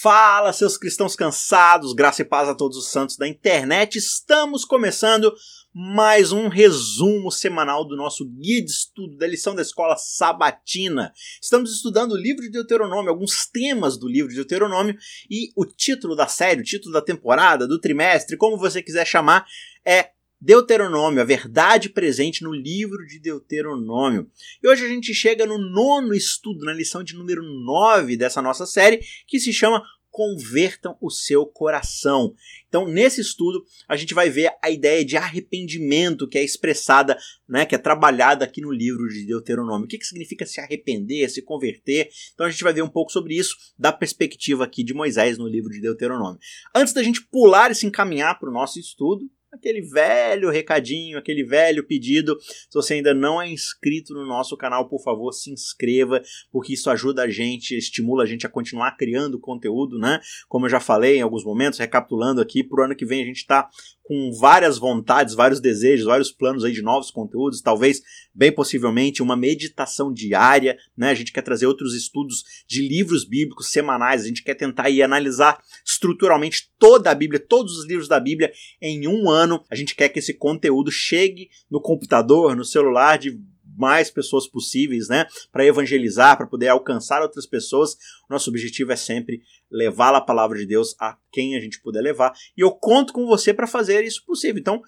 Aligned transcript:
Fala, 0.00 0.52
seus 0.52 0.78
cristãos 0.78 1.16
cansados, 1.16 1.92
graça 1.92 2.22
e 2.22 2.24
paz 2.24 2.48
a 2.48 2.54
todos 2.54 2.78
os 2.78 2.86
santos 2.86 3.16
da 3.16 3.26
internet. 3.26 3.98
Estamos 3.98 4.64
começando 4.64 5.34
mais 5.74 6.30
um 6.30 6.46
resumo 6.46 7.32
semanal 7.32 7.84
do 7.84 7.96
nosso 7.96 8.24
guia 8.24 8.62
de 8.62 8.70
estudo 8.70 9.16
da 9.16 9.26
lição 9.26 9.56
da 9.56 9.62
escola 9.62 9.96
sabatina. 9.96 11.12
Estamos 11.42 11.72
estudando 11.72 12.12
o 12.12 12.16
livro 12.16 12.42
de 12.42 12.50
Deuteronômio, 12.50 13.10
alguns 13.10 13.44
temas 13.46 13.98
do 13.98 14.06
livro 14.06 14.28
de 14.28 14.36
Deuteronômio 14.36 14.96
e 15.28 15.50
o 15.56 15.64
título 15.66 16.14
da 16.14 16.28
série, 16.28 16.60
o 16.60 16.64
título 16.64 16.92
da 16.92 17.02
temporada, 17.02 17.66
do 17.66 17.80
trimestre, 17.80 18.36
como 18.36 18.56
você 18.56 18.80
quiser 18.80 19.04
chamar, 19.04 19.46
é 19.84 20.10
Deuteronômio, 20.40 21.20
a 21.20 21.24
verdade 21.24 21.88
presente 21.88 22.44
no 22.44 22.52
livro 22.52 23.04
de 23.04 23.18
Deuteronômio. 23.18 24.30
E 24.62 24.68
hoje 24.68 24.84
a 24.84 24.88
gente 24.88 25.12
chega 25.12 25.44
no 25.44 25.58
nono 25.58 26.14
estudo, 26.14 26.64
na 26.64 26.72
lição 26.72 27.02
de 27.02 27.14
número 27.14 27.42
9 27.42 28.16
dessa 28.16 28.40
nossa 28.40 28.64
série, 28.64 29.00
que 29.26 29.40
se 29.40 29.52
chama 29.52 29.82
Convertam 30.10 30.96
o 31.00 31.10
seu 31.10 31.44
coração. 31.44 32.34
Então, 32.66 32.88
nesse 32.88 33.20
estudo, 33.20 33.64
a 33.86 33.96
gente 33.96 34.14
vai 34.14 34.30
ver 34.30 34.50
a 34.62 34.70
ideia 34.70 35.04
de 35.04 35.16
arrependimento 35.16 36.26
que 36.26 36.38
é 36.38 36.44
expressada, 36.44 37.16
né, 37.48 37.66
que 37.66 37.74
é 37.74 37.78
trabalhada 37.78 38.44
aqui 38.44 38.60
no 38.60 38.72
livro 38.72 39.06
de 39.08 39.26
Deuteronômio. 39.26 39.84
O 39.84 39.88
que, 39.88 39.98
que 39.98 40.06
significa 40.06 40.46
se 40.46 40.60
arrepender, 40.60 41.28
se 41.28 41.42
converter? 41.42 42.08
Então, 42.32 42.46
a 42.46 42.50
gente 42.50 42.64
vai 42.64 42.72
ver 42.72 42.82
um 42.82 42.88
pouco 42.88 43.12
sobre 43.12 43.36
isso 43.36 43.54
da 43.78 43.92
perspectiva 43.92 44.64
aqui 44.64 44.82
de 44.82 44.94
Moisés 44.94 45.36
no 45.36 45.46
livro 45.46 45.70
de 45.70 45.80
Deuteronômio. 45.80 46.40
Antes 46.74 46.94
da 46.94 47.02
gente 47.02 47.24
pular 47.26 47.70
e 47.70 47.74
se 47.74 47.86
encaminhar 47.86 48.38
para 48.40 48.50
o 48.50 48.52
nosso 48.52 48.80
estudo, 48.80 49.28
aquele 49.52 49.80
velho 49.82 50.50
recadinho, 50.50 51.18
aquele 51.18 51.44
velho 51.44 51.86
pedido. 51.86 52.36
Se 52.40 52.74
você 52.74 52.94
ainda 52.94 53.14
não 53.14 53.40
é 53.40 53.48
inscrito 53.48 54.14
no 54.14 54.26
nosso 54.26 54.56
canal, 54.56 54.88
por 54.88 55.02
favor, 55.02 55.32
se 55.32 55.50
inscreva, 55.50 56.22
porque 56.50 56.74
isso 56.74 56.90
ajuda 56.90 57.22
a 57.22 57.30
gente, 57.30 57.76
estimula 57.76 58.22
a 58.22 58.26
gente 58.26 58.46
a 58.46 58.50
continuar 58.50 58.96
criando 58.96 59.40
conteúdo, 59.40 59.98
né? 59.98 60.20
Como 60.48 60.66
eu 60.66 60.70
já 60.70 60.80
falei 60.80 61.18
em 61.18 61.22
alguns 61.22 61.44
momentos, 61.44 61.78
recapitulando 61.78 62.40
aqui, 62.40 62.62
pro 62.62 62.84
ano 62.84 62.96
que 62.96 63.06
vem 63.06 63.22
a 63.22 63.26
gente 63.26 63.38
está 63.38 63.68
com 64.08 64.32
várias 64.32 64.78
vontades, 64.78 65.34
vários 65.34 65.60
desejos, 65.60 66.06
vários 66.06 66.32
planos 66.32 66.64
aí 66.64 66.72
de 66.72 66.80
novos 66.80 67.10
conteúdos, 67.10 67.60
talvez, 67.60 68.00
bem 68.34 68.50
possivelmente, 68.50 69.22
uma 69.22 69.36
meditação 69.36 70.10
diária, 70.10 70.78
né? 70.96 71.10
A 71.10 71.14
gente 71.14 71.30
quer 71.30 71.42
trazer 71.42 71.66
outros 71.66 71.94
estudos 71.94 72.42
de 72.66 72.88
livros 72.88 73.22
bíblicos 73.28 73.70
semanais, 73.70 74.22
a 74.22 74.28
gente 74.28 74.42
quer 74.42 74.54
tentar 74.54 74.86
aí 74.86 75.02
analisar 75.02 75.62
estruturalmente 75.86 76.70
toda 76.78 77.10
a 77.10 77.14
Bíblia, 77.14 77.38
todos 77.38 77.76
os 77.76 77.86
livros 77.86 78.08
da 78.08 78.18
Bíblia 78.18 78.50
em 78.80 79.06
um 79.06 79.28
ano. 79.28 79.62
A 79.70 79.74
gente 79.74 79.94
quer 79.94 80.08
que 80.08 80.20
esse 80.20 80.32
conteúdo 80.32 80.90
chegue 80.90 81.50
no 81.70 81.78
computador, 81.78 82.56
no 82.56 82.64
celular 82.64 83.18
de 83.18 83.38
mais 83.78 84.10
pessoas 84.10 84.46
possíveis, 84.46 85.08
né, 85.08 85.26
para 85.52 85.64
evangelizar, 85.64 86.36
para 86.36 86.46
poder 86.46 86.68
alcançar 86.68 87.22
outras 87.22 87.46
pessoas. 87.46 87.96
Nosso 88.28 88.50
objetivo 88.50 88.92
é 88.92 88.96
sempre 88.96 89.40
levar 89.70 90.14
a 90.14 90.20
palavra 90.20 90.58
de 90.58 90.66
Deus 90.66 90.94
a 91.00 91.16
quem 91.30 91.56
a 91.56 91.60
gente 91.60 91.80
puder 91.80 92.00
levar. 92.00 92.32
E 92.56 92.60
eu 92.60 92.72
conto 92.72 93.12
com 93.12 93.26
você 93.26 93.54
para 93.54 93.66
fazer 93.66 94.04
isso 94.04 94.24
possível. 94.26 94.60
Então, 94.60 94.82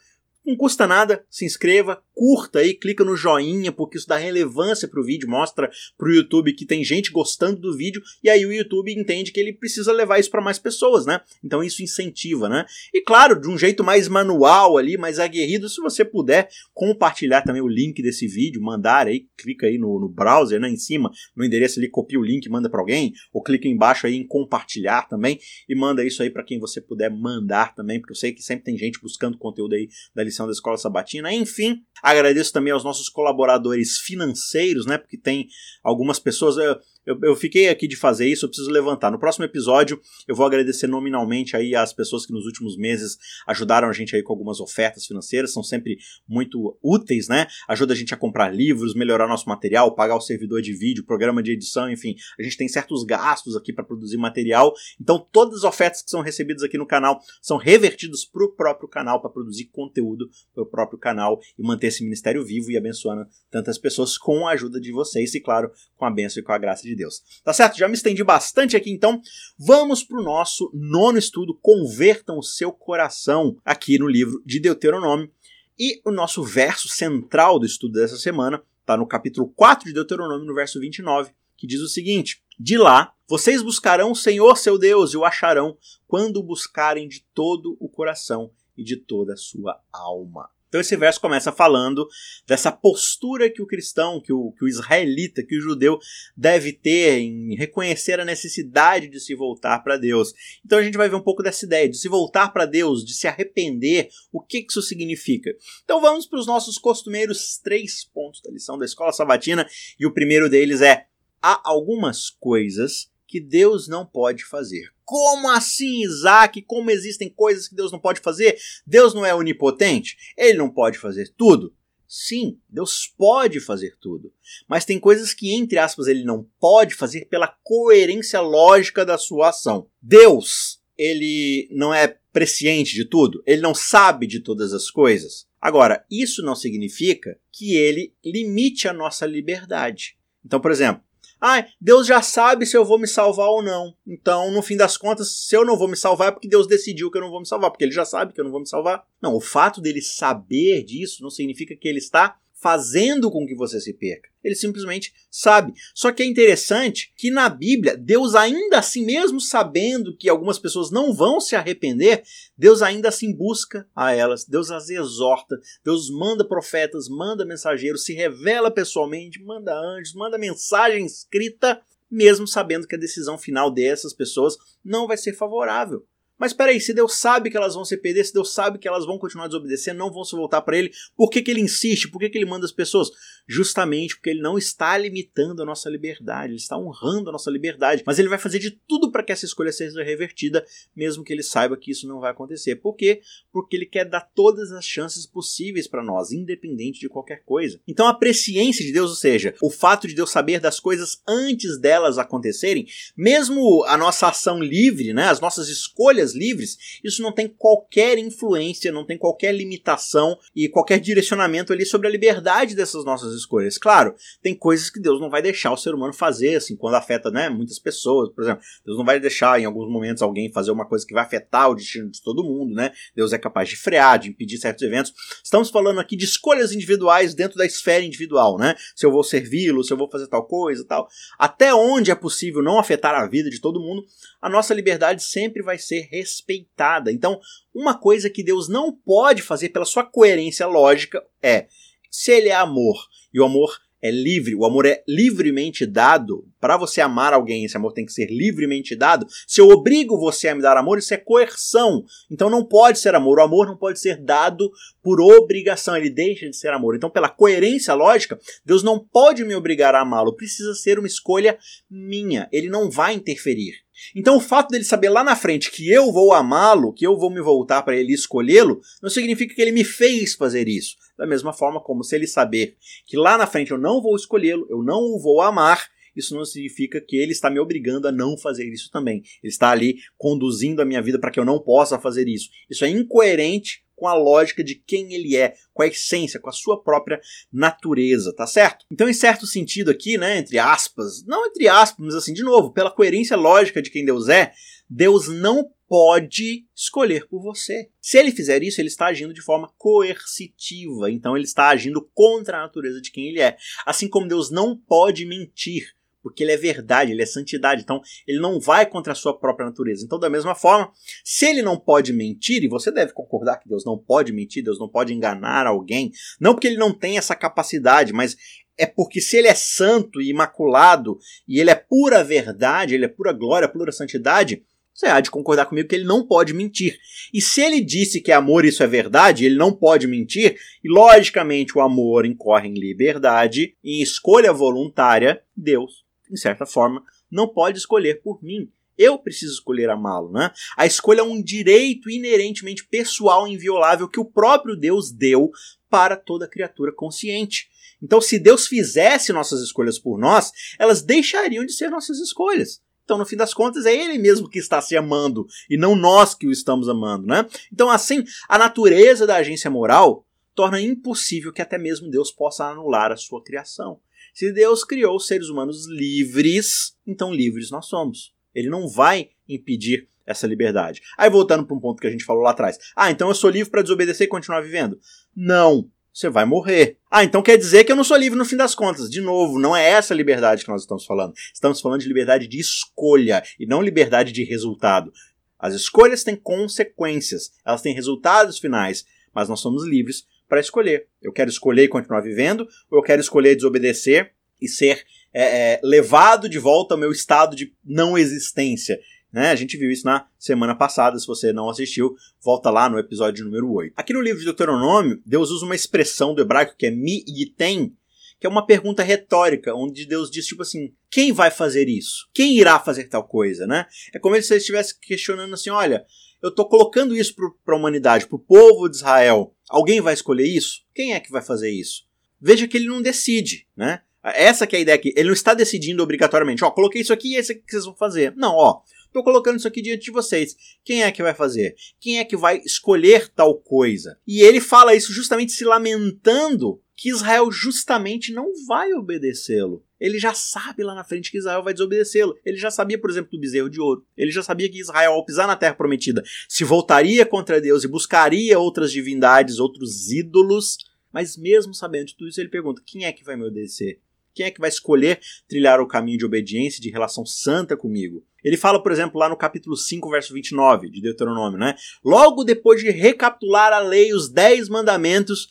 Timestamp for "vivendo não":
374.60-375.88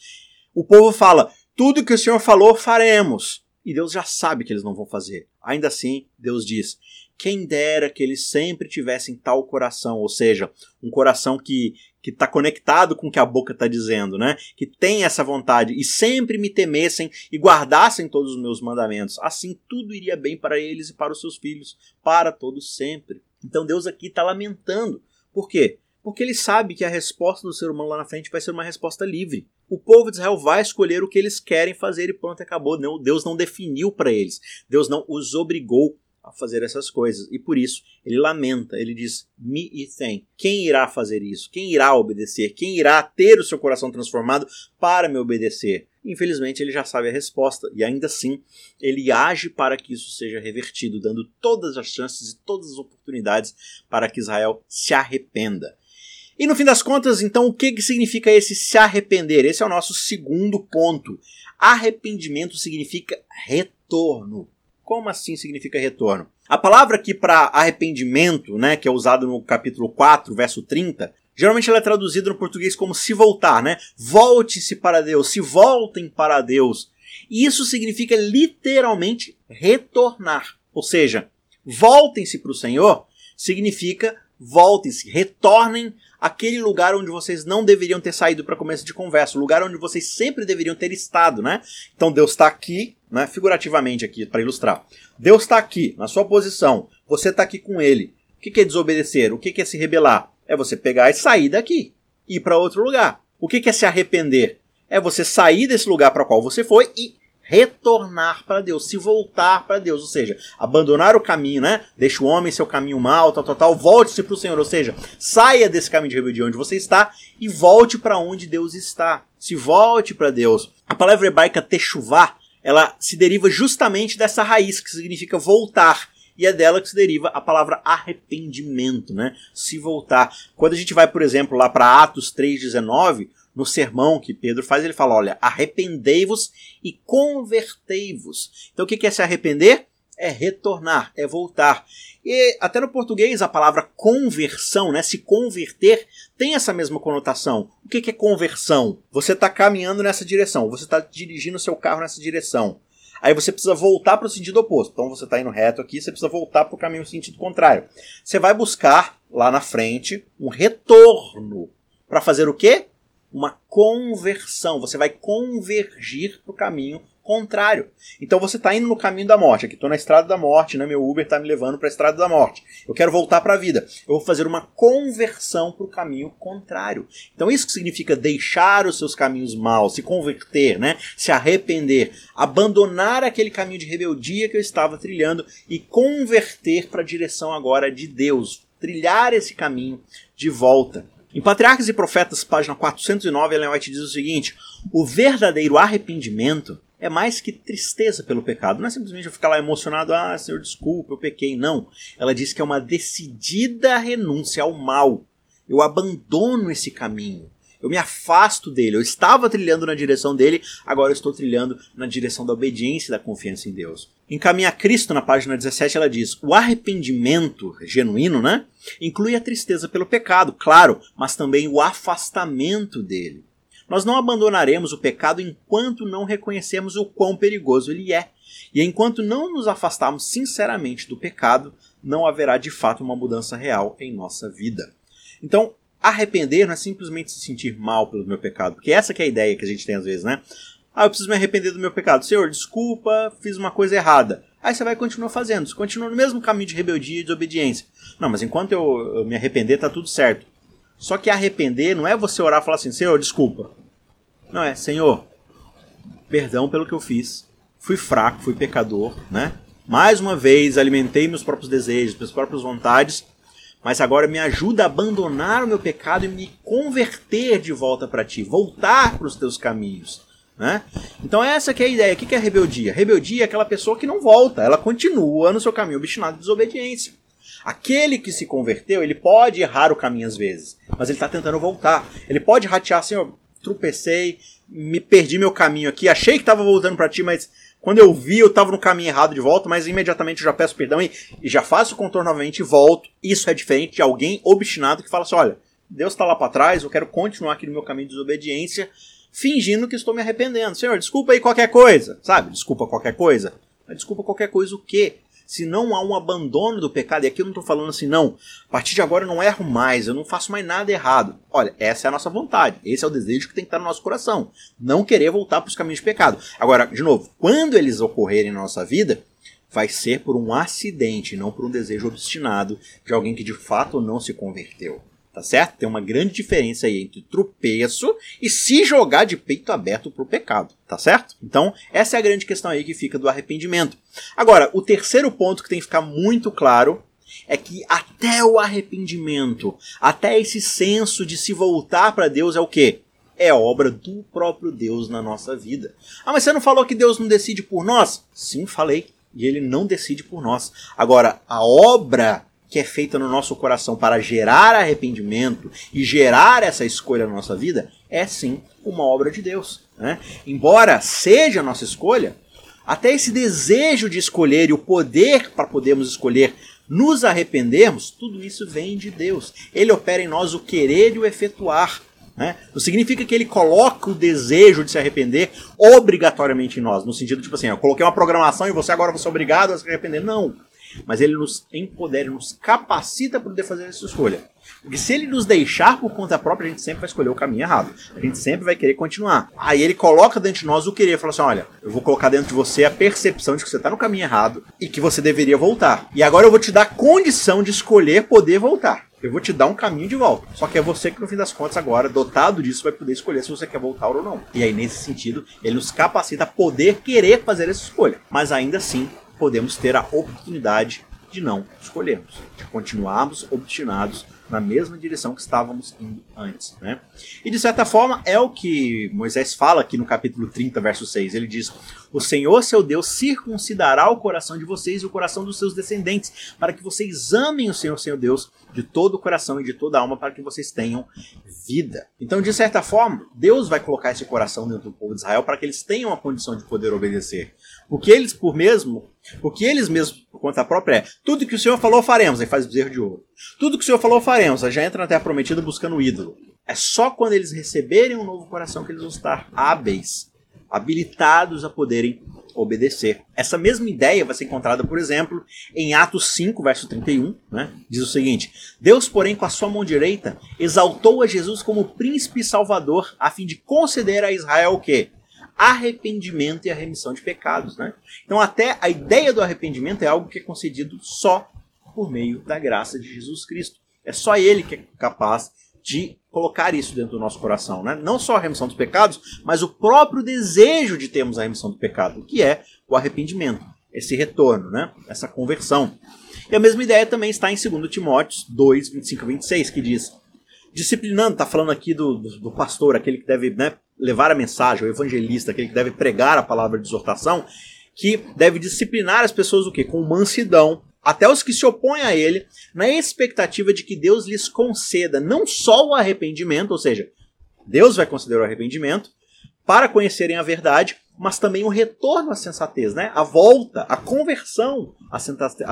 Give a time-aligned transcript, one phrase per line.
[0.56, 3.44] o povo fala: tudo que o Senhor falou, faremos.
[3.66, 5.28] E Deus já sabe que eles não vão fazer.
[5.42, 6.80] Ainda assim, Deus diz:
[7.18, 10.51] Quem dera que eles sempre tivessem tal coração, ou seja,
[10.82, 14.38] um coração que que está conectado com o que a boca está dizendo, né?
[14.56, 19.20] Que tem essa vontade e sempre me temessem e guardassem todos os meus mandamentos.
[19.20, 23.22] Assim tudo iria bem para eles e para os seus filhos, para todos sempre.
[23.44, 25.01] Então Deus aqui está lamentando.
[25.34, 25.78] Por quê?
[26.01, 28.63] Porque ele sabe que a resposta do ser humano lá na frente vai ser uma
[28.63, 29.46] resposta livre.
[29.70, 32.80] O povo de Israel vai escolher o que eles querem fazer e pronto, acabou.
[32.80, 34.42] Não, Deus não definiu para eles.
[34.68, 37.28] Deus não os obrigou a fazer essas coisas.
[37.32, 40.26] E por isso ele lamenta, ele diz: Me e tem.
[40.38, 41.50] Quem irá fazer isso?
[41.52, 42.54] Quem irá obedecer?
[42.54, 44.48] Quem irá ter o seu coração transformado
[44.80, 45.88] para me obedecer?
[46.04, 48.42] Infelizmente ele já sabe a resposta e ainda assim
[48.80, 53.54] ele age para que isso seja revertido, dando todas as chances e todas as oportunidades
[53.90, 55.78] para que Israel se arrependa.
[56.39, 59.43] E no fim das contas, então, o que, que significa esse se arrepender?
[59.43, 61.19] Esse é o nosso segundo ponto.
[61.60, 64.48] Arrependimento significa retorno.
[64.81, 66.29] Como assim significa retorno?
[66.48, 71.69] A palavra aqui para arrependimento, né, que é usada no capítulo 4, verso 30, geralmente
[71.69, 73.77] ela é traduzida no português como se voltar, né?
[73.98, 76.89] Volte-se para Deus, se voltem para Deus.
[77.29, 80.58] E isso significa literalmente retornar.
[80.74, 81.29] Ou seja,
[81.65, 83.05] voltem-se para o Senhor
[83.36, 89.38] significa voltem-se, retornem aquele lugar onde vocês não deveriam ter saído para começo de conversa,
[89.38, 91.62] o lugar onde vocês sempre deveriam ter estado, né?
[91.96, 93.28] Então Deus está aqui, né?
[93.28, 94.86] Figurativamente aqui para ilustrar.
[95.18, 98.14] Deus está aqui na sua posição, você está aqui com Ele.
[98.38, 99.34] O que é desobedecer?
[99.34, 100.32] O que é se rebelar?
[100.48, 101.94] É você pegar e sair daqui,
[102.28, 103.22] ir para outro lugar.
[103.40, 104.60] O que é se arrepender?
[104.90, 107.19] É você sair desse lugar para qual você foi e
[107.50, 111.84] retornar para Deus, se voltar para Deus, ou seja, abandonar o caminho, né?
[111.98, 114.96] Deixa o homem seu caminho mal, tal, tal, tal, volte-se para o Senhor, ou seja,
[115.18, 119.25] saia desse caminho de rebeldia onde você está e volte para onde Deus está.
[119.39, 120.72] Se volte para Deus.
[120.88, 126.08] A palavra hebraica techuvá, ela se deriva justamente dessa raiz que significa voltar.
[126.38, 129.36] E é dela que se deriva a palavra arrependimento, né?
[129.56, 130.32] Se voltar.
[130.56, 133.27] Quando a gente vai, por exemplo, lá para Atos 3,19,
[133.60, 136.51] no sermão que Pedro faz, ele fala: olha, arrependei-vos
[136.82, 138.72] e convertei-vos.
[138.74, 139.86] Então o que é se arrepender?
[140.18, 141.86] É retornar, é voltar.
[142.24, 147.70] E até no português a palavra conversão, né, se converter, tem essa mesma conotação.
[147.86, 149.00] O que é conversão?
[149.12, 152.80] Você está caminhando nessa direção, você está dirigindo seu carro nessa direção.
[153.22, 154.94] Aí você precisa voltar para o sentido oposto.
[154.94, 157.84] Então você está indo reto aqui, você precisa voltar para o caminho sentido contrário.
[158.24, 161.70] Você vai buscar lá na frente um retorno.
[162.08, 162.88] Para fazer o quê?
[163.32, 164.80] Uma conversão.
[164.80, 167.92] Você vai convergir para o caminho contrário.
[168.20, 169.68] Então você está indo no caminho da morte.
[169.68, 170.88] Aqui estou na estrada da morte, né?
[170.88, 172.64] Meu Uber está me levando para a estrada da morte.
[172.88, 173.86] Eu quero voltar para a vida.
[174.08, 177.08] Eu vou fazer uma conversão para o caminho contrário.
[177.36, 180.98] Então isso que significa deixar os seus caminhos maus, se converter, né?
[181.16, 187.06] Se arrepender, abandonar aquele caminho de rebeldia que eu estava trilhando e converter para a
[187.06, 190.02] direção agora de Deus, trilhar esse caminho
[190.36, 191.06] de volta.
[191.34, 194.56] Em Patriarcas e Profetas, página 409, Ellen White diz o seguinte:
[194.92, 198.80] o verdadeiro arrependimento é mais que tristeza pelo pecado.
[198.80, 201.56] Não é simplesmente eu ficar lá emocionado, ah, Senhor, desculpa, eu pequei.
[201.56, 201.88] Não.
[202.18, 205.24] Ela diz que é uma decidida renúncia ao mal.
[205.68, 207.50] Eu abandono esse caminho.
[207.82, 208.98] Eu me afasto dele.
[208.98, 213.12] Eu estava trilhando na direção dele, agora eu estou trilhando na direção da obediência e
[213.12, 214.12] da confiança em Deus.
[214.30, 218.66] Em Caminho a Cristo, na página 17, ela diz: o arrependimento genuíno, né?
[219.00, 223.46] Inclui a tristeza pelo pecado, claro, mas também o afastamento dele.
[223.88, 228.30] Nós não abandonaremos o pecado enquanto não reconhecermos o quão perigoso ele é.
[228.74, 233.96] E enquanto não nos afastarmos sinceramente do pecado, não haverá de fato uma mudança real
[234.00, 234.94] em nossa vida.
[235.42, 239.27] Então, arrepender não é simplesmente se sentir mal pelo meu pecado, porque essa é a
[239.27, 240.41] ideia que a gente tem às vezes, né?
[240.96, 242.25] Ah, eu preciso me arrepender do meu pecado.
[242.25, 244.44] Senhor, desculpa, fiz uma coisa errada.
[244.62, 247.86] Aí você vai continuar fazendo, você continua no mesmo caminho de rebeldia e desobediência.
[248.20, 250.46] Não, mas enquanto eu, eu me arrepender, tá tudo certo.
[250.98, 253.72] Só que arrepender não é você orar e falar assim, Senhor, desculpa.
[254.51, 255.25] Não é, Senhor,
[256.27, 257.48] perdão pelo que eu fiz.
[257.77, 259.53] Fui fraco, fui pecador, né?
[259.88, 263.25] Mais uma vez alimentei meus próprios desejos, minhas próprias vontades
[263.84, 268.26] mas agora me ajuda a abandonar o meu pecado e me converter de volta para
[268.26, 270.22] ti, voltar para os teus caminhos.
[270.58, 270.84] Né?
[271.24, 272.14] Então essa que é a ideia.
[272.14, 272.92] O que é rebeldia?
[272.92, 277.14] Rebeldia é aquela pessoa que não volta, ela continua no seu caminho obstinado de desobediência.
[277.64, 281.60] Aquele que se converteu, ele pode errar o caminho às vezes, mas ele está tentando
[281.60, 282.06] voltar.
[282.28, 286.96] Ele pode ratear assim, eu tropecei, me perdi meu caminho aqui, achei que estava voltando
[286.96, 287.50] para ti, mas
[287.82, 290.76] quando eu vi, eu estava no caminho errado de volta, mas imediatamente eu já peço
[290.76, 293.10] perdão e, e, já faço o contorno novamente e volto.
[293.24, 295.58] Isso é diferente de alguém obstinado que fala assim: olha,
[295.90, 298.90] Deus está lá para trás, eu quero continuar aqui no meu caminho de desobediência,
[299.32, 300.76] fingindo que estou me arrependendo.
[300.76, 302.52] Senhor, desculpa aí qualquer coisa, sabe?
[302.52, 303.54] Desculpa qualquer coisa.
[303.88, 305.16] Mas desculpa qualquer coisa o quê?
[305.50, 308.38] Se não há um abandono do pecado, e aqui eu não estou falando assim, não,
[308.68, 311.39] a partir de agora eu não erro mais, eu não faço mais nada errado.
[311.50, 313.86] Olha, essa é a nossa vontade, esse é o desejo que tem que estar no
[313.86, 314.51] nosso coração.
[314.79, 316.38] Não querer voltar para os caminhos de pecado.
[316.60, 319.24] Agora, de novo, quando eles ocorrerem na nossa vida,
[319.72, 324.00] vai ser por um acidente, não por um desejo obstinado de alguém que de fato
[324.00, 325.01] não se converteu.
[325.34, 325.78] Tá certo?
[325.78, 330.74] Tem uma grande diferença aí entre tropeço e se jogar de peito aberto pro pecado,
[330.88, 331.36] tá certo?
[331.42, 333.96] Então, essa é a grande questão aí que fica do arrependimento.
[334.36, 337.04] Agora, o terceiro ponto que tem que ficar muito claro
[337.48, 342.68] é que até o arrependimento, até esse senso de se voltar para Deus é o
[342.68, 343.02] quê?
[343.38, 345.94] É obra do próprio Deus na nossa vida.
[346.26, 348.26] Ah, mas você não falou que Deus não decide por nós?
[348.34, 350.72] Sim, falei e ele não decide por nós.
[350.98, 356.86] Agora, a obra que é feita no nosso coração para gerar arrependimento e gerar essa
[356.86, 359.82] escolha na nossa vida é sim uma obra de Deus.
[359.98, 360.20] Né?
[360.46, 362.36] Embora seja a nossa escolha,
[362.86, 366.54] até esse desejo de escolher e o poder para podermos escolher
[366.88, 369.54] nos arrependermos, tudo isso vem de Deus.
[369.74, 372.02] Ele opera em nós o querer e o efetuar.
[372.36, 372.56] Né?
[372.74, 377.42] Não significa que ele coloca o desejo de se arrepender obrigatoriamente em nós, no sentido
[377.42, 380.22] tipo assim, eu coloquei uma programação e você agora vai ser obrigado a se arrepender.
[380.22, 380.56] Não.
[381.05, 384.41] Mas ele nos empodera, nos capacita para poder fazer essa escolha.
[384.81, 387.63] Porque se ele nos deixar por conta própria, a gente sempre vai escolher o caminho
[387.63, 387.93] errado.
[388.15, 389.50] A gente sempre vai querer continuar.
[389.58, 392.48] Aí ele coloca dentro de nós o querer, fala assim: olha, eu vou colocar dentro
[392.48, 395.58] de você a percepção de que você está no caminho errado e que você deveria
[395.58, 396.08] voltar.
[396.13, 399.10] E agora eu vou te dar condição de escolher poder voltar.
[399.22, 400.48] Eu vou te dar um caminho de volta.
[400.55, 403.43] Só que é você que, no fim das contas, agora, dotado disso, vai poder escolher
[403.43, 404.41] se você quer voltar ou não.
[404.53, 408.22] E aí, nesse sentido, ele nos capacita a poder querer fazer essa escolha.
[408.29, 414.98] Mas ainda assim, podemos ter a oportunidade de não escolhermos, de continuarmos obstinados na mesma
[414.98, 416.75] direção que estávamos indo antes.
[416.81, 417.00] Né?
[417.46, 421.36] E de certa forma é o que Moisés fala aqui no capítulo 30, verso 6.
[421.36, 421.72] Ele diz:
[422.12, 426.55] O Senhor seu Deus circuncidará o coração de vocês e o coração dos seus descendentes,
[426.60, 429.98] para que vocês amem o Senhor seu Deus de todo o coração e de toda
[429.98, 431.05] a alma, para que vocês tenham
[431.67, 432.08] vida.
[432.19, 435.58] Então, de certa forma, Deus vai colocar esse coração dentro do povo de Israel para
[435.58, 437.53] que eles tenham a condição de poder obedecer.
[437.88, 439.10] Porque eles, por mesmo,
[439.42, 442.66] porque eles mesmos, por conta própria, é tudo que o Senhor falou faremos, aí faz
[442.66, 443.26] bezerro de ouro.
[443.60, 446.36] Tudo que o Senhor falou faremos, aí já entra na terra prometida buscando o ídolo.
[446.68, 450.32] É só quando eles receberem um novo coração que eles vão estar hábeis,
[450.70, 452.22] habilitados a poderem
[452.54, 453.22] obedecer.
[453.36, 455.44] Essa mesma ideia vai ser encontrada, por exemplo,
[455.76, 457.72] em Atos 5, verso 31, né?
[457.90, 462.44] Diz o seguinte: Deus, porém, com a sua mão direita, exaltou a Jesus como príncipe
[462.44, 465.10] salvador, a fim de conceder a Israel o quê?
[465.60, 467.93] Arrependimento e a remissão de pecados, né?
[468.26, 471.52] Então, até a ideia do arrependimento é algo que é concedido só
[471.93, 473.78] por meio da graça de Jesus Cristo.
[474.06, 475.52] É só ele que é capaz
[475.84, 477.93] de colocar isso dentro do nosso coração, né?
[477.95, 481.78] Não só a remissão dos pecados, mas o próprio desejo de termos a remissão do
[481.78, 484.91] pecado, que é o arrependimento, esse retorno, né?
[485.08, 485.98] Essa conversão.
[486.50, 490.13] E a mesma ideia também está em 2 Timóteo 2, 25 e 26, que diz:
[490.74, 494.88] disciplinando, está falando aqui do, do, do, pastor, aquele que deve né, levar a mensagem,
[494.88, 497.46] o evangelista, aquele que deve pregar a palavra de exortação,
[497.96, 499.84] que deve disciplinar as pessoas o quê?
[499.84, 504.48] Com mansidão, até os que se opõem a ele, na expectativa de que Deus lhes
[504.48, 507.10] conceda não só o arrependimento, ou seja,
[507.68, 509.10] Deus vai conceder o arrependimento,
[509.66, 513.12] para conhecerem a verdade, mas também o retorno à sensatez, né?
[513.14, 515.20] a volta, a conversão à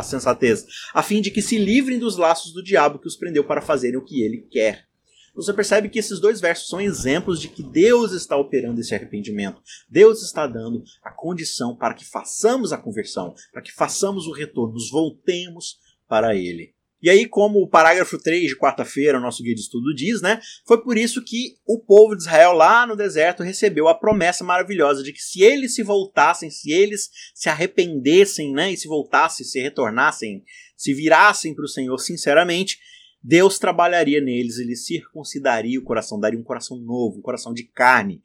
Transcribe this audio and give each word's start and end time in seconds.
sensatez, 0.03 0.65
a 0.93 1.01
fim 1.01 1.21
de 1.21 1.31
que 1.31 1.41
se 1.41 1.57
livrem 1.57 1.97
dos 1.97 2.17
laços 2.17 2.53
do 2.53 2.61
diabo 2.61 2.99
que 2.99 3.07
os 3.07 3.15
prendeu 3.15 3.43
para 3.43 3.61
fazerem 3.61 3.97
o 3.97 4.03
que 4.03 4.21
ele 4.21 4.45
quer 4.51 4.86
você 5.37 5.53
percebe 5.53 5.87
que 5.87 5.99
esses 5.99 6.19
dois 6.19 6.41
versos 6.41 6.67
são 6.67 6.81
exemplos 6.81 7.39
de 7.39 7.47
que 7.47 7.61
Deus 7.61 8.11
está 8.11 8.35
operando 8.35 8.81
esse 8.81 8.93
arrependimento. 8.93 9.61
Deus 9.87 10.23
está 10.23 10.47
dando 10.47 10.83
a 11.03 11.11
condição 11.11 11.75
para 11.75 11.93
que 11.93 12.03
façamos 12.03 12.73
a 12.73 12.77
conversão, 12.77 13.33
para 13.53 13.61
que 13.61 13.71
façamos 13.71 14.25
o 14.25 14.33
retorno, 14.33 14.73
nos 14.73 14.89
voltemos 14.89 15.77
para 16.07 16.35
Ele. 16.35 16.75
E 16.99 17.11
aí, 17.11 17.27
como 17.27 17.61
o 17.61 17.69
parágrafo 17.69 18.17
3 18.17 18.49
de 18.49 18.57
quarta-feira, 18.57 19.19
o 19.19 19.21
nosso 19.21 19.43
guia 19.43 19.53
de 19.53 19.61
estudo 19.61 19.93
diz, 19.93 20.19
né? 20.19 20.41
Foi 20.65 20.81
por 20.81 20.97
isso 20.97 21.23
que 21.23 21.55
o 21.65 21.79
povo 21.79 22.15
de 22.15 22.23
Israel 22.23 22.53
lá 22.53 22.87
no 22.87 22.95
deserto 22.95 23.43
recebeu 23.43 23.87
a 23.87 23.93
promessa 23.93 24.43
maravilhosa 24.43 25.03
de 25.03 25.13
que 25.13 25.21
se 25.21 25.43
eles 25.43 25.75
se 25.75 25.83
voltassem, 25.83 26.49
se 26.49 26.71
eles 26.71 27.09
se 27.35 27.49
arrependessem, 27.49 28.51
né? 28.51 28.71
E 28.71 28.77
se 28.77 28.87
voltassem, 28.87 29.45
se 29.45 29.61
retornassem, 29.61 30.43
se 30.75 30.91
virassem 30.93 31.53
para 31.53 31.65
o 31.65 31.69
Senhor 31.69 31.97
sinceramente, 31.99 32.79
Deus 33.27 33.59
trabalharia 33.59 34.21
neles, 34.21 34.57
ele 34.57 34.73
circuncidaria 34.73 35.77
o 35.77 35.83
coração, 35.83 36.17
daria 36.17 36.39
um 36.39 36.43
coração 36.43 36.77
novo, 36.77 37.17
um 37.19 37.21
coração 37.21 37.53
de 37.53 37.65
carne. 37.65 38.21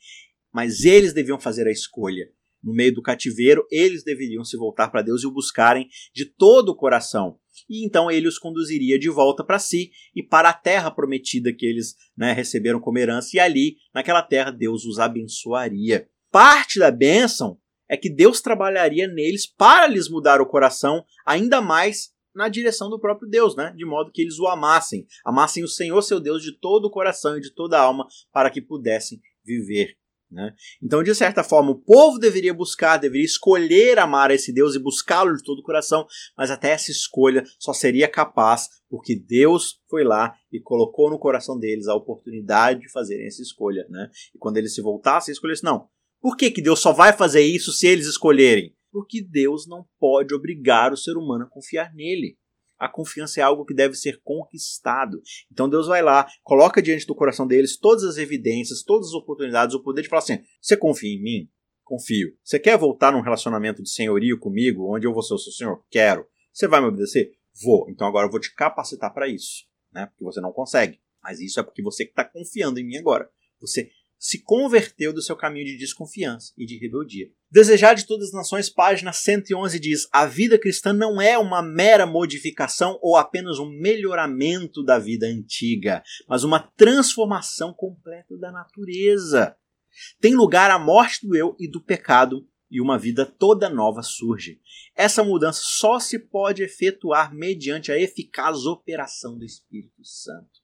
Mas 0.55 0.85
eles 0.85 1.13
deviam 1.13 1.41
fazer 1.41 1.67
a 1.67 1.73
escolha. 1.73 2.31
No 2.63 2.73
meio 2.73 2.95
do 2.95 3.03
cativeiro, 3.03 3.67
eles 3.69 4.05
deveriam 4.05 4.45
se 4.45 4.57
voltar 4.57 4.91
para 4.91 5.03
Deus 5.03 5.25
e 5.25 5.27
o 5.27 5.33
buscarem 5.33 5.89
de 6.15 6.25
todo 6.25 6.69
o 6.69 6.77
coração. 6.77 7.37
E 7.69 7.85
então 7.85 8.09
ele 8.13 8.29
os 8.29 8.39
conduziria 8.39 8.97
de 8.97 9.11
volta 9.11 9.43
para 9.43 9.59
si 9.59 9.91
e 10.15 10.23
para 10.23 10.51
a 10.51 10.55
terra 10.55 10.89
prometida 10.89 11.53
que 11.53 11.67
eles 11.67 11.97
né, 12.17 12.33
receberam 12.33 12.79
como 12.79 12.99
herança, 12.99 13.31
e 13.35 13.41
ali, 13.41 13.79
naquela 13.93 14.23
terra, 14.23 14.53
Deus 14.53 14.85
os 14.85 15.01
abençoaria. 15.01 16.07
Parte 16.31 16.79
da 16.79 16.93
bênção 16.93 17.59
é 17.89 17.97
que 17.97 18.09
Deus 18.09 18.41
trabalharia 18.41 19.09
neles 19.09 19.49
para 19.49 19.89
lhes 19.89 20.09
mudar 20.09 20.41
o 20.41 20.47
coração 20.47 21.05
ainda 21.27 21.61
mais 21.61 22.13
na 22.35 22.49
direção 22.49 22.89
do 22.89 23.01
próprio 23.01 23.29
Deus, 23.29 23.57
né? 23.57 23.73
De 23.77 23.85
modo 23.85 24.11
que 24.13 24.23
eles 24.23 24.39
o 24.39 24.47
amassem, 24.47 25.07
amassem 25.25 25.63
o 25.63 25.69
Senhor 25.69 26.01
seu 26.03 26.21
Deus 26.21 26.43
de 26.43 26.59
todo 26.59 26.87
o 26.87 26.91
coração 26.91 27.37
e 27.37 27.41
de 27.41 27.53
toda 27.55 27.79
a 27.79 27.83
alma, 27.83 28.07
para 28.33 28.51
que 28.51 28.61
pudessem 28.61 29.21
viver. 29.45 29.97
Né? 30.33 30.55
Então, 30.83 31.03
de 31.03 31.15
certa 31.15 31.45
forma, 31.45 31.73
o 31.73 31.79
povo 31.79 32.19
deveria 32.19 32.55
buscar, 32.55 32.97
deveria 32.97 33.27
escolher 33.27 33.99
amar 33.99 34.31
esse 34.31 34.51
Deus 34.51 34.75
e 34.75 34.79
buscá-lo 34.79 35.37
de 35.37 35.43
todo 35.43 35.59
o 35.59 35.63
coração, 35.63 36.07
mas 36.37 36.51
até 36.51 36.71
essa 36.71 36.91
escolha 36.91 37.45
só 37.59 37.75
seria 37.75 38.09
capaz 38.09 38.69
porque 38.89 39.15
Deus 39.15 39.81
foi 39.91 40.05
lá 40.05 40.35
e 40.51 40.59
colocou 40.59 41.11
no 41.11 41.19
coração 41.19 41.59
deles 41.59 41.87
a 41.87 41.95
oportunidade 41.95 42.81
de 42.81 42.91
fazerem 42.91 43.27
essa 43.27 43.43
escolha. 43.43 43.87
Né? 43.91 44.11
E 44.35 44.39
quando 44.39 44.57
eles 44.57 44.75
se 44.75 44.81
voltassem 44.81 45.33
escolhessem, 45.33 45.69
não, 45.69 45.87
por 46.21 46.37
que, 46.37 46.51
que 46.51 46.63
Deus 46.63 46.81
só 46.81 46.93
vai 46.93 47.13
fazer 47.13 47.43
isso 47.43 47.71
se 47.71 47.87
eles 47.87 48.07
escolherem? 48.07 48.75
Porque 48.93 49.23
Deus 49.23 49.67
não 49.67 49.87
pode 49.99 50.35
obrigar 50.35 50.93
o 50.93 50.97
ser 50.97 51.17
humano 51.17 51.45
a 51.45 51.49
confiar 51.49 51.93
nele. 51.95 52.37
A 52.79 52.89
confiança 52.89 53.41
é 53.41 53.43
algo 53.43 53.65
que 53.65 53.75
deve 53.75 53.95
ser 53.95 54.21
conquistado. 54.23 55.23
Então 55.51 55.69
Deus 55.69 55.87
vai 55.87 56.03
lá, 56.03 56.29
coloca 56.43 56.83
diante 56.83 57.07
do 57.07 57.15
coração 57.15 57.47
deles 57.47 57.79
todas 57.79 58.05
as 58.05 58.19
evidências, 58.19 58.83
todas 58.83 59.09
as 59.09 59.15
oportunidades, 59.15 59.75
o 59.75 59.83
poder 59.83 60.03
de 60.03 60.09
falar 60.09 60.23
assim: 60.23 60.41
você 60.61 60.77
confia 60.77 61.15
em 61.15 61.23
mim? 61.23 61.49
Confio. 61.85 62.37
Você 62.43 62.59
quer 62.59 62.77
voltar 62.77 63.13
num 63.13 63.21
relacionamento 63.21 63.83
de 63.83 63.91
senhorio 63.91 64.39
comigo, 64.39 64.95
onde 64.95 65.07
eu 65.07 65.13
vou 65.13 65.23
ser 65.23 65.35
o 65.35 65.39
seu 65.39 65.53
senhor? 65.53 65.85
Quero. 65.91 66.27
Você 66.53 66.67
vai 66.67 66.81
me 66.81 66.89
obedecer? 66.89 67.33
Vou. 67.63 67.89
Então 67.89 68.07
agora 68.07 68.27
eu 68.27 68.31
vou 68.31 68.41
te 68.41 68.53
capacitar 68.55 69.13
para 69.13 69.29
isso, 69.29 69.65
né? 69.93 70.07
Porque 70.07 70.25
você 70.25 70.41
não 70.41 70.53
consegue. 70.53 71.01
Mas 71.23 71.39
isso 71.39 71.61
é 71.61 71.63
porque 71.63 71.83
você 71.83 72.03
está 72.03 72.25
confiando 72.25 72.81
em 72.81 72.85
mim 72.85 72.97
agora. 72.97 73.31
Você 73.61 73.91
se 74.23 74.41
converteu 74.41 75.13
do 75.13 75.21
seu 75.21 75.35
caminho 75.35 75.67
de 75.67 75.77
desconfiança 75.77 76.53
e 76.57 76.65
de 76.65 76.79
rebeldia. 76.79 77.29
Desejar 77.51 77.95
de 77.95 78.07
todas 78.07 78.29
as 78.29 78.33
nações, 78.33 78.71
página 78.71 79.13
111 79.13 79.81
diz: 79.81 80.09
A 80.13 80.27
vida 80.27 80.57
cristã 80.57 80.93
não 80.93 81.21
é 81.21 81.37
uma 81.37 81.61
mera 81.61 82.07
modificação 82.07 83.01
ou 83.03 83.17
apenas 83.17 83.59
um 83.59 83.69
melhoramento 83.69 84.85
da 84.85 84.97
vida 84.97 85.27
antiga, 85.27 86.05
mas 86.29 86.45
uma 86.45 86.61
transformação 86.61 87.75
completa 87.75 88.39
da 88.39 88.53
natureza. 88.53 89.57
Tem 90.21 90.37
lugar 90.37 90.71
a 90.71 90.79
morte 90.79 91.27
do 91.27 91.35
eu 91.35 91.57
e 91.59 91.69
do 91.69 91.83
pecado, 91.83 92.47
e 92.71 92.81
uma 92.81 92.97
vida 92.97 93.27
toda 93.27 93.69
nova 93.69 94.03
surge. 94.05 94.61
Essa 94.95 95.25
mudança 95.25 95.61
só 95.65 95.99
se 95.99 96.17
pode 96.17 96.63
efetuar 96.63 97.35
mediante 97.35 97.91
a 97.91 97.99
eficaz 97.99 98.67
operação 98.67 99.37
do 99.37 99.45
Espírito 99.45 100.05
Santo. 100.05 100.62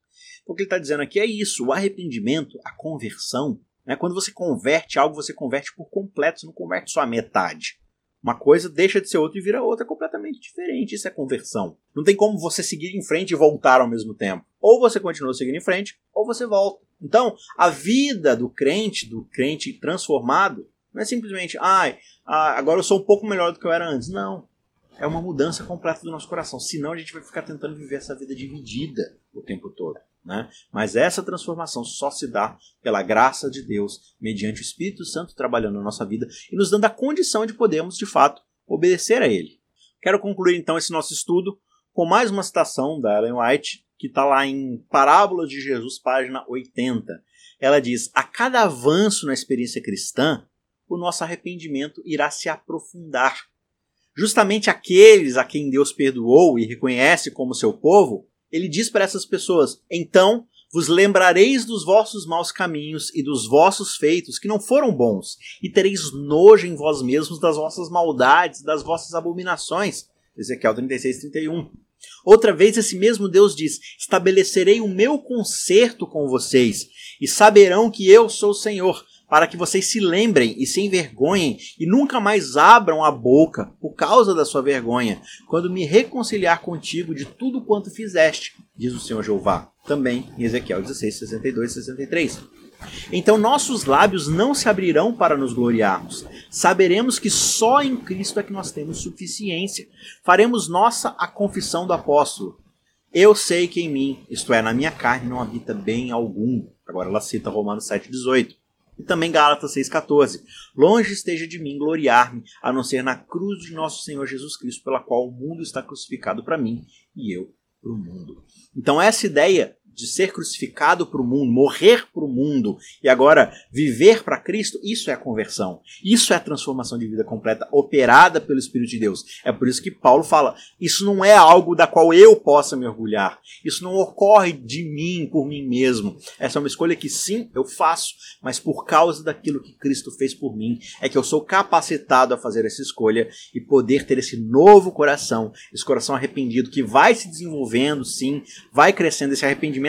O 0.48 0.54
que 0.54 0.62
ele 0.62 0.66
está 0.66 0.78
dizendo 0.78 1.02
aqui 1.02 1.20
é 1.20 1.26
isso: 1.26 1.66
o 1.66 1.72
arrependimento, 1.72 2.58
a 2.64 2.72
conversão. 2.72 3.60
Né? 3.84 3.94
Quando 3.94 4.14
você 4.14 4.32
converte 4.32 4.98
algo, 4.98 5.14
você 5.14 5.34
converte 5.34 5.74
por 5.76 5.90
completo, 5.90 6.40
você 6.40 6.46
não 6.46 6.54
converte 6.54 6.90
só 6.90 7.02
a 7.02 7.06
metade. 7.06 7.78
Uma 8.22 8.34
coisa 8.34 8.68
deixa 8.68 9.00
de 9.00 9.08
ser 9.08 9.18
outra 9.18 9.38
e 9.38 9.42
vira 9.42 9.62
outra 9.62 9.84
completamente 9.84 10.40
diferente. 10.40 10.94
Isso 10.94 11.06
é 11.06 11.10
conversão. 11.10 11.76
Não 11.94 12.02
tem 12.02 12.16
como 12.16 12.38
você 12.38 12.62
seguir 12.62 12.96
em 12.96 13.04
frente 13.04 13.32
e 13.32 13.36
voltar 13.36 13.80
ao 13.80 13.88
mesmo 13.88 14.14
tempo. 14.14 14.44
Ou 14.58 14.80
você 14.80 14.98
continua 14.98 15.34
seguindo 15.34 15.56
em 15.56 15.60
frente, 15.60 16.00
ou 16.12 16.26
você 16.26 16.46
volta. 16.46 16.82
Então, 17.00 17.36
a 17.56 17.68
vida 17.68 18.34
do 18.34 18.48
crente, 18.48 19.08
do 19.08 19.24
crente 19.26 19.72
transformado, 19.74 20.68
não 20.92 21.02
é 21.02 21.04
simplesmente, 21.04 21.56
ai, 21.60 21.98
agora 22.24 22.80
eu 22.80 22.84
sou 22.84 22.98
um 22.98 23.04
pouco 23.04 23.26
melhor 23.26 23.52
do 23.52 23.60
que 23.60 23.66
eu 23.66 23.72
era 23.72 23.88
antes. 23.88 24.08
Não. 24.08 24.48
É 24.98 25.06
uma 25.06 25.22
mudança 25.22 25.62
completa 25.62 26.00
do 26.00 26.10
nosso 26.10 26.28
coração. 26.28 26.58
Senão 26.58 26.92
a 26.92 26.96
gente 26.96 27.12
vai 27.12 27.22
ficar 27.22 27.42
tentando 27.42 27.76
viver 27.76 27.96
essa 27.96 28.16
vida 28.16 28.34
dividida 28.34 29.16
o 29.32 29.40
tempo 29.40 29.70
todo. 29.70 30.00
Né? 30.28 30.46
Mas 30.70 30.94
essa 30.94 31.22
transformação 31.22 31.82
só 31.82 32.10
se 32.10 32.30
dá 32.30 32.58
pela 32.82 33.02
graça 33.02 33.50
de 33.50 33.62
Deus, 33.62 34.14
mediante 34.20 34.60
o 34.60 34.62
Espírito 34.62 35.02
Santo 35.02 35.34
trabalhando 35.34 35.76
na 35.76 35.82
nossa 35.82 36.04
vida 36.04 36.28
e 36.52 36.54
nos 36.54 36.68
dando 36.68 36.84
a 36.84 36.90
condição 36.90 37.46
de 37.46 37.54
podermos, 37.54 37.96
de 37.96 38.04
fato, 38.04 38.42
obedecer 38.66 39.22
a 39.22 39.26
Ele. 39.26 39.58
Quero 40.02 40.20
concluir 40.20 40.58
então 40.58 40.76
esse 40.76 40.92
nosso 40.92 41.14
estudo 41.14 41.58
com 41.94 42.04
mais 42.04 42.30
uma 42.30 42.42
citação 42.42 43.00
da 43.00 43.16
Ellen 43.16 43.40
White, 43.40 43.86
que 43.96 44.06
está 44.06 44.22
lá 44.26 44.46
em 44.46 44.84
Parábolas 44.90 45.48
de 45.48 45.62
Jesus, 45.62 45.98
página 45.98 46.44
80. 46.46 47.10
Ela 47.58 47.80
diz: 47.80 48.10
A 48.12 48.22
cada 48.22 48.64
avanço 48.64 49.24
na 49.24 49.32
experiência 49.32 49.82
cristã, 49.82 50.46
o 50.86 50.98
nosso 50.98 51.24
arrependimento 51.24 52.02
irá 52.04 52.30
se 52.30 52.50
aprofundar. 52.50 53.46
Justamente 54.14 54.68
aqueles 54.68 55.38
a 55.38 55.44
quem 55.44 55.70
Deus 55.70 55.90
perdoou 55.90 56.58
e 56.58 56.66
reconhece 56.66 57.30
como 57.30 57.54
seu 57.54 57.72
povo 57.72 58.28
ele 58.50 58.68
diz 58.68 58.90
para 58.90 59.04
essas 59.04 59.24
pessoas: 59.24 59.80
Então 59.90 60.46
vos 60.72 60.88
lembrareis 60.88 61.64
dos 61.64 61.84
vossos 61.84 62.26
maus 62.26 62.52
caminhos 62.52 63.14
e 63.14 63.22
dos 63.22 63.48
vossos 63.48 63.96
feitos 63.96 64.38
que 64.38 64.48
não 64.48 64.60
foram 64.60 64.94
bons, 64.94 65.36
e 65.62 65.70
tereis 65.70 66.12
nojo 66.12 66.66
em 66.66 66.74
vós 66.74 67.02
mesmos 67.02 67.40
das 67.40 67.56
vossas 67.56 67.88
maldades, 67.88 68.62
das 68.62 68.82
vossas 68.82 69.14
abominações. 69.14 70.06
Ezequiel 70.36 70.74
36, 70.74 71.20
31. 71.20 71.70
Outra 72.24 72.54
vez, 72.54 72.76
esse 72.76 72.96
mesmo 72.96 73.28
Deus 73.28 73.56
diz: 73.56 73.78
Estabelecerei 73.98 74.80
o 74.80 74.88
meu 74.88 75.18
conserto 75.18 76.06
com 76.06 76.28
vocês, 76.28 76.86
e 77.20 77.26
saberão 77.26 77.90
que 77.90 78.08
eu 78.08 78.28
sou 78.28 78.50
o 78.50 78.54
Senhor 78.54 79.04
para 79.28 79.46
que 79.46 79.56
vocês 79.56 79.86
se 79.86 80.00
lembrem 80.00 80.54
e 80.58 80.66
se 80.66 80.80
envergonhem 80.80 81.58
e 81.78 81.86
nunca 81.86 82.18
mais 82.18 82.56
abram 82.56 83.04
a 83.04 83.10
boca 83.10 83.72
por 83.80 83.94
causa 83.94 84.34
da 84.34 84.44
sua 84.44 84.62
vergonha, 84.62 85.20
quando 85.46 85.70
me 85.70 85.84
reconciliar 85.84 86.62
contigo 86.62 87.14
de 87.14 87.24
tudo 87.24 87.64
quanto 87.64 87.90
fizeste, 87.90 88.54
diz 88.74 88.94
o 88.94 89.00
Senhor 89.00 89.22
Jeová. 89.22 89.70
Também 89.86 90.28
em 90.36 90.44
Ezequiel 90.44 90.82
16, 90.82 91.18
62 91.18 91.70
e 91.70 91.74
63. 91.74 92.40
Então 93.12 93.36
nossos 93.36 93.84
lábios 93.84 94.28
não 94.28 94.54
se 94.54 94.68
abrirão 94.68 95.12
para 95.12 95.36
nos 95.36 95.52
gloriarmos. 95.52 96.24
Saberemos 96.50 97.18
que 97.18 97.30
só 97.30 97.82
em 97.82 97.96
Cristo 97.96 98.38
é 98.38 98.42
que 98.42 98.52
nós 98.52 98.70
temos 98.70 98.98
suficiência. 98.98 99.88
Faremos 100.24 100.68
nossa 100.68 101.14
a 101.18 101.26
confissão 101.26 101.86
do 101.86 101.92
apóstolo. 101.92 102.58
Eu 103.12 103.34
sei 103.34 103.66
que 103.66 103.80
em 103.80 103.88
mim, 103.88 104.26
isto 104.30 104.52
é, 104.52 104.60
na 104.60 104.74
minha 104.74 104.90
carne, 104.90 105.28
não 105.28 105.40
habita 105.40 105.72
bem 105.72 106.10
algum. 106.10 106.66
Agora 106.86 107.08
ela 107.08 107.20
cita 107.20 107.50
Romanos 107.50 107.88
7,18. 107.88 108.54
E 108.98 109.04
também 109.04 109.30
Gálatas 109.30 109.74
6,14. 109.74 110.42
Longe 110.76 111.12
esteja 111.12 111.46
de 111.46 111.62
mim 111.62 111.78
gloriar-me, 111.78 112.42
a 112.62 112.72
não 112.72 112.82
ser 112.82 113.02
na 113.02 113.16
cruz 113.16 113.60
de 113.60 113.72
nosso 113.72 114.02
Senhor 114.02 114.26
Jesus 114.26 114.56
Cristo, 114.56 114.82
pela 114.82 115.02
qual 115.02 115.28
o 115.28 115.32
mundo 115.32 115.62
está 115.62 115.82
crucificado 115.82 116.44
para 116.44 116.58
mim 116.58 116.84
e 117.14 117.36
eu 117.36 117.54
para 117.80 117.92
o 117.92 117.96
mundo. 117.96 118.44
Então, 118.76 119.00
essa 119.00 119.26
ideia 119.26 119.76
de 119.98 120.06
ser 120.06 120.32
crucificado 120.32 121.06
para 121.06 121.20
o 121.20 121.26
mundo, 121.26 121.50
morrer 121.50 122.06
para 122.12 122.24
o 122.24 122.28
mundo 122.28 122.78
e 123.02 123.08
agora 123.08 123.52
viver 123.70 124.22
para 124.22 124.38
Cristo, 124.38 124.78
isso 124.82 125.10
é 125.10 125.12
a 125.12 125.16
conversão. 125.16 125.80
Isso 126.04 126.32
é 126.32 126.36
a 126.36 126.40
transformação 126.40 126.96
de 126.96 127.08
vida 127.08 127.24
completa 127.24 127.68
operada 127.72 128.40
pelo 128.40 128.58
Espírito 128.58 128.90
de 128.90 129.00
Deus. 129.00 129.24
É 129.44 129.50
por 129.50 129.66
isso 129.66 129.82
que 129.82 129.90
Paulo 129.90 130.22
fala: 130.22 130.54
isso 130.80 131.04
não 131.04 131.24
é 131.24 131.34
algo 131.34 131.74
da 131.74 131.86
qual 131.86 132.14
eu 132.14 132.36
possa 132.36 132.76
me 132.76 132.86
orgulhar. 132.86 133.38
Isso 133.64 133.82
não 133.82 133.94
ocorre 133.94 134.52
de 134.52 134.84
mim, 134.84 135.28
por 135.30 135.46
mim 135.46 135.66
mesmo. 135.66 136.16
Essa 136.38 136.58
é 136.58 136.60
uma 136.60 136.68
escolha 136.68 136.94
que 136.94 137.08
sim, 137.08 137.50
eu 137.54 137.64
faço, 137.64 138.14
mas 138.40 138.60
por 138.60 138.84
causa 138.84 139.24
daquilo 139.24 139.62
que 139.62 139.72
Cristo 139.72 140.12
fez 140.12 140.32
por 140.32 140.56
mim, 140.56 140.78
é 141.00 141.08
que 141.08 141.18
eu 141.18 141.24
sou 141.24 141.44
capacitado 141.44 142.32
a 142.32 142.38
fazer 142.38 142.64
essa 142.64 142.82
escolha 142.82 143.28
e 143.52 143.60
poder 143.60 144.06
ter 144.06 144.18
esse 144.18 144.36
novo 144.36 144.92
coração, 144.92 145.52
esse 145.72 145.84
coração 145.84 146.14
arrependido 146.14 146.70
que 146.70 146.82
vai 146.82 147.14
se 147.14 147.28
desenvolvendo, 147.28 148.04
sim, 148.04 148.42
vai 148.72 148.92
crescendo 148.92 149.32
esse 149.32 149.44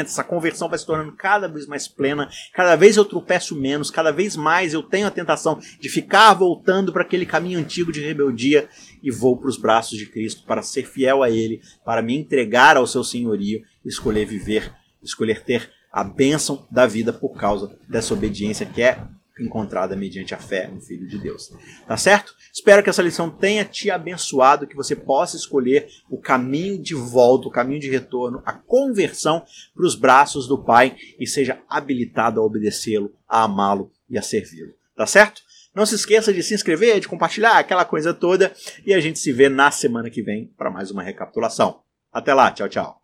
essa 0.07 0.23
conversão 0.23 0.69
vai 0.69 0.79
se 0.79 0.85
tornando 0.85 1.11
cada 1.11 1.47
vez 1.47 1.67
mais 1.67 1.87
plena, 1.87 2.29
cada 2.53 2.75
vez 2.75 2.97
eu 2.97 3.05
tropeço 3.05 3.55
menos, 3.55 3.91
cada 3.91 4.11
vez 4.11 4.35
mais 4.35 4.73
eu 4.73 4.81
tenho 4.81 5.07
a 5.07 5.11
tentação 5.11 5.59
de 5.79 5.89
ficar 5.89 6.33
voltando 6.33 6.93
para 6.93 7.01
aquele 7.01 7.25
caminho 7.25 7.59
antigo 7.59 7.91
de 7.91 8.01
rebeldia 8.01 8.69
e 9.03 9.11
vou 9.11 9.37
para 9.37 9.49
os 9.49 9.57
braços 9.57 9.97
de 9.97 10.05
Cristo 10.05 10.43
para 10.45 10.61
ser 10.61 10.87
fiel 10.87 11.23
a 11.23 11.29
Ele, 11.29 11.61
para 11.83 12.01
me 12.01 12.17
entregar 12.17 12.77
ao 12.77 12.87
seu 12.87 13.03
senhorio, 13.03 13.63
escolher 13.85 14.25
viver, 14.25 14.73
escolher 15.01 15.43
ter 15.43 15.71
a 15.91 16.03
bênção 16.03 16.67
da 16.69 16.85
vida 16.85 17.11
por 17.11 17.35
causa 17.35 17.75
dessa 17.87 18.13
obediência 18.13 18.65
que 18.65 18.81
é 18.81 18.99
encontrada 19.39 19.95
mediante 19.95 20.33
a 20.33 20.37
fé 20.37 20.67
no 20.67 20.81
Filho 20.81 21.07
de 21.07 21.17
Deus. 21.17 21.51
Tá 21.87 21.97
certo? 21.97 22.33
Espero 22.53 22.83
que 22.83 22.89
essa 22.89 23.01
lição 23.01 23.29
tenha 23.29 23.65
te 23.65 23.89
abençoado, 23.89 24.67
que 24.67 24.75
você 24.75 24.95
possa 24.95 25.35
escolher 25.35 25.87
o 26.09 26.17
caminho 26.17 26.81
de 26.81 26.95
volta, 26.95 27.47
o 27.47 27.51
caminho 27.51 27.79
de 27.79 27.89
retorno, 27.89 28.41
a 28.45 28.53
conversão 28.53 29.43
para 29.75 29.85
os 29.85 29.95
braços 29.95 30.47
do 30.47 30.57
Pai 30.57 30.95
e 31.19 31.27
seja 31.27 31.59
habilitado 31.69 32.39
a 32.39 32.43
obedecê-lo, 32.43 33.13
a 33.27 33.43
amá-lo 33.43 33.91
e 34.09 34.17
a 34.17 34.21
servi-lo. 34.21 34.73
Tá 34.95 35.05
certo? 35.05 35.41
Não 35.73 35.85
se 35.85 35.95
esqueça 35.95 36.33
de 36.33 36.43
se 36.43 36.53
inscrever, 36.53 36.99
de 36.99 37.07
compartilhar 37.07 37.57
aquela 37.57 37.85
coisa 37.85 38.13
toda 38.13 38.53
e 38.85 38.93
a 38.93 38.99
gente 38.99 39.19
se 39.19 39.31
vê 39.31 39.47
na 39.47 39.71
semana 39.71 40.09
que 40.09 40.21
vem 40.21 40.47
para 40.57 40.71
mais 40.71 40.91
uma 40.91 41.03
recapitulação. 41.03 41.81
Até 42.11 42.33
lá, 42.33 42.51
tchau, 42.51 42.67
tchau. 42.67 42.98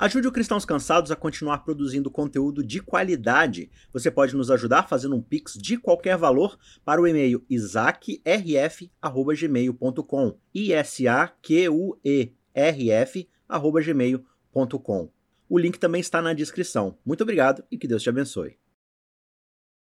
Ajude 0.00 0.26
o 0.26 0.32
Cristãos 0.32 0.64
Cansados 0.64 1.10
a 1.10 1.16
continuar 1.16 1.58
produzindo 1.58 2.10
conteúdo 2.10 2.64
de 2.64 2.80
qualidade. 2.80 3.70
Você 3.92 4.10
pode 4.10 4.34
nos 4.34 4.50
ajudar 4.50 4.88
fazendo 4.88 5.14
um 5.14 5.20
pix 5.20 5.52
de 5.52 5.76
qualquer 5.76 6.16
valor 6.16 6.58
para 6.82 7.02
o 7.02 7.06
e-mail 7.06 7.44
isaacrf@gmail.com. 7.50 10.38
I 10.54 10.72
S 10.72 11.06
A 11.06 11.28
Q 11.28 11.68
U 11.68 12.00
E 12.02 12.32
R 12.54 12.90
F@gmail.com. 12.90 15.10
O 15.46 15.58
link 15.58 15.78
também 15.78 16.00
está 16.00 16.22
na 16.22 16.32
descrição. 16.32 16.96
Muito 17.04 17.22
obrigado 17.22 17.62
e 17.70 17.76
que 17.76 17.86
Deus 17.86 18.02
te 18.02 18.08
abençoe. 18.08 18.56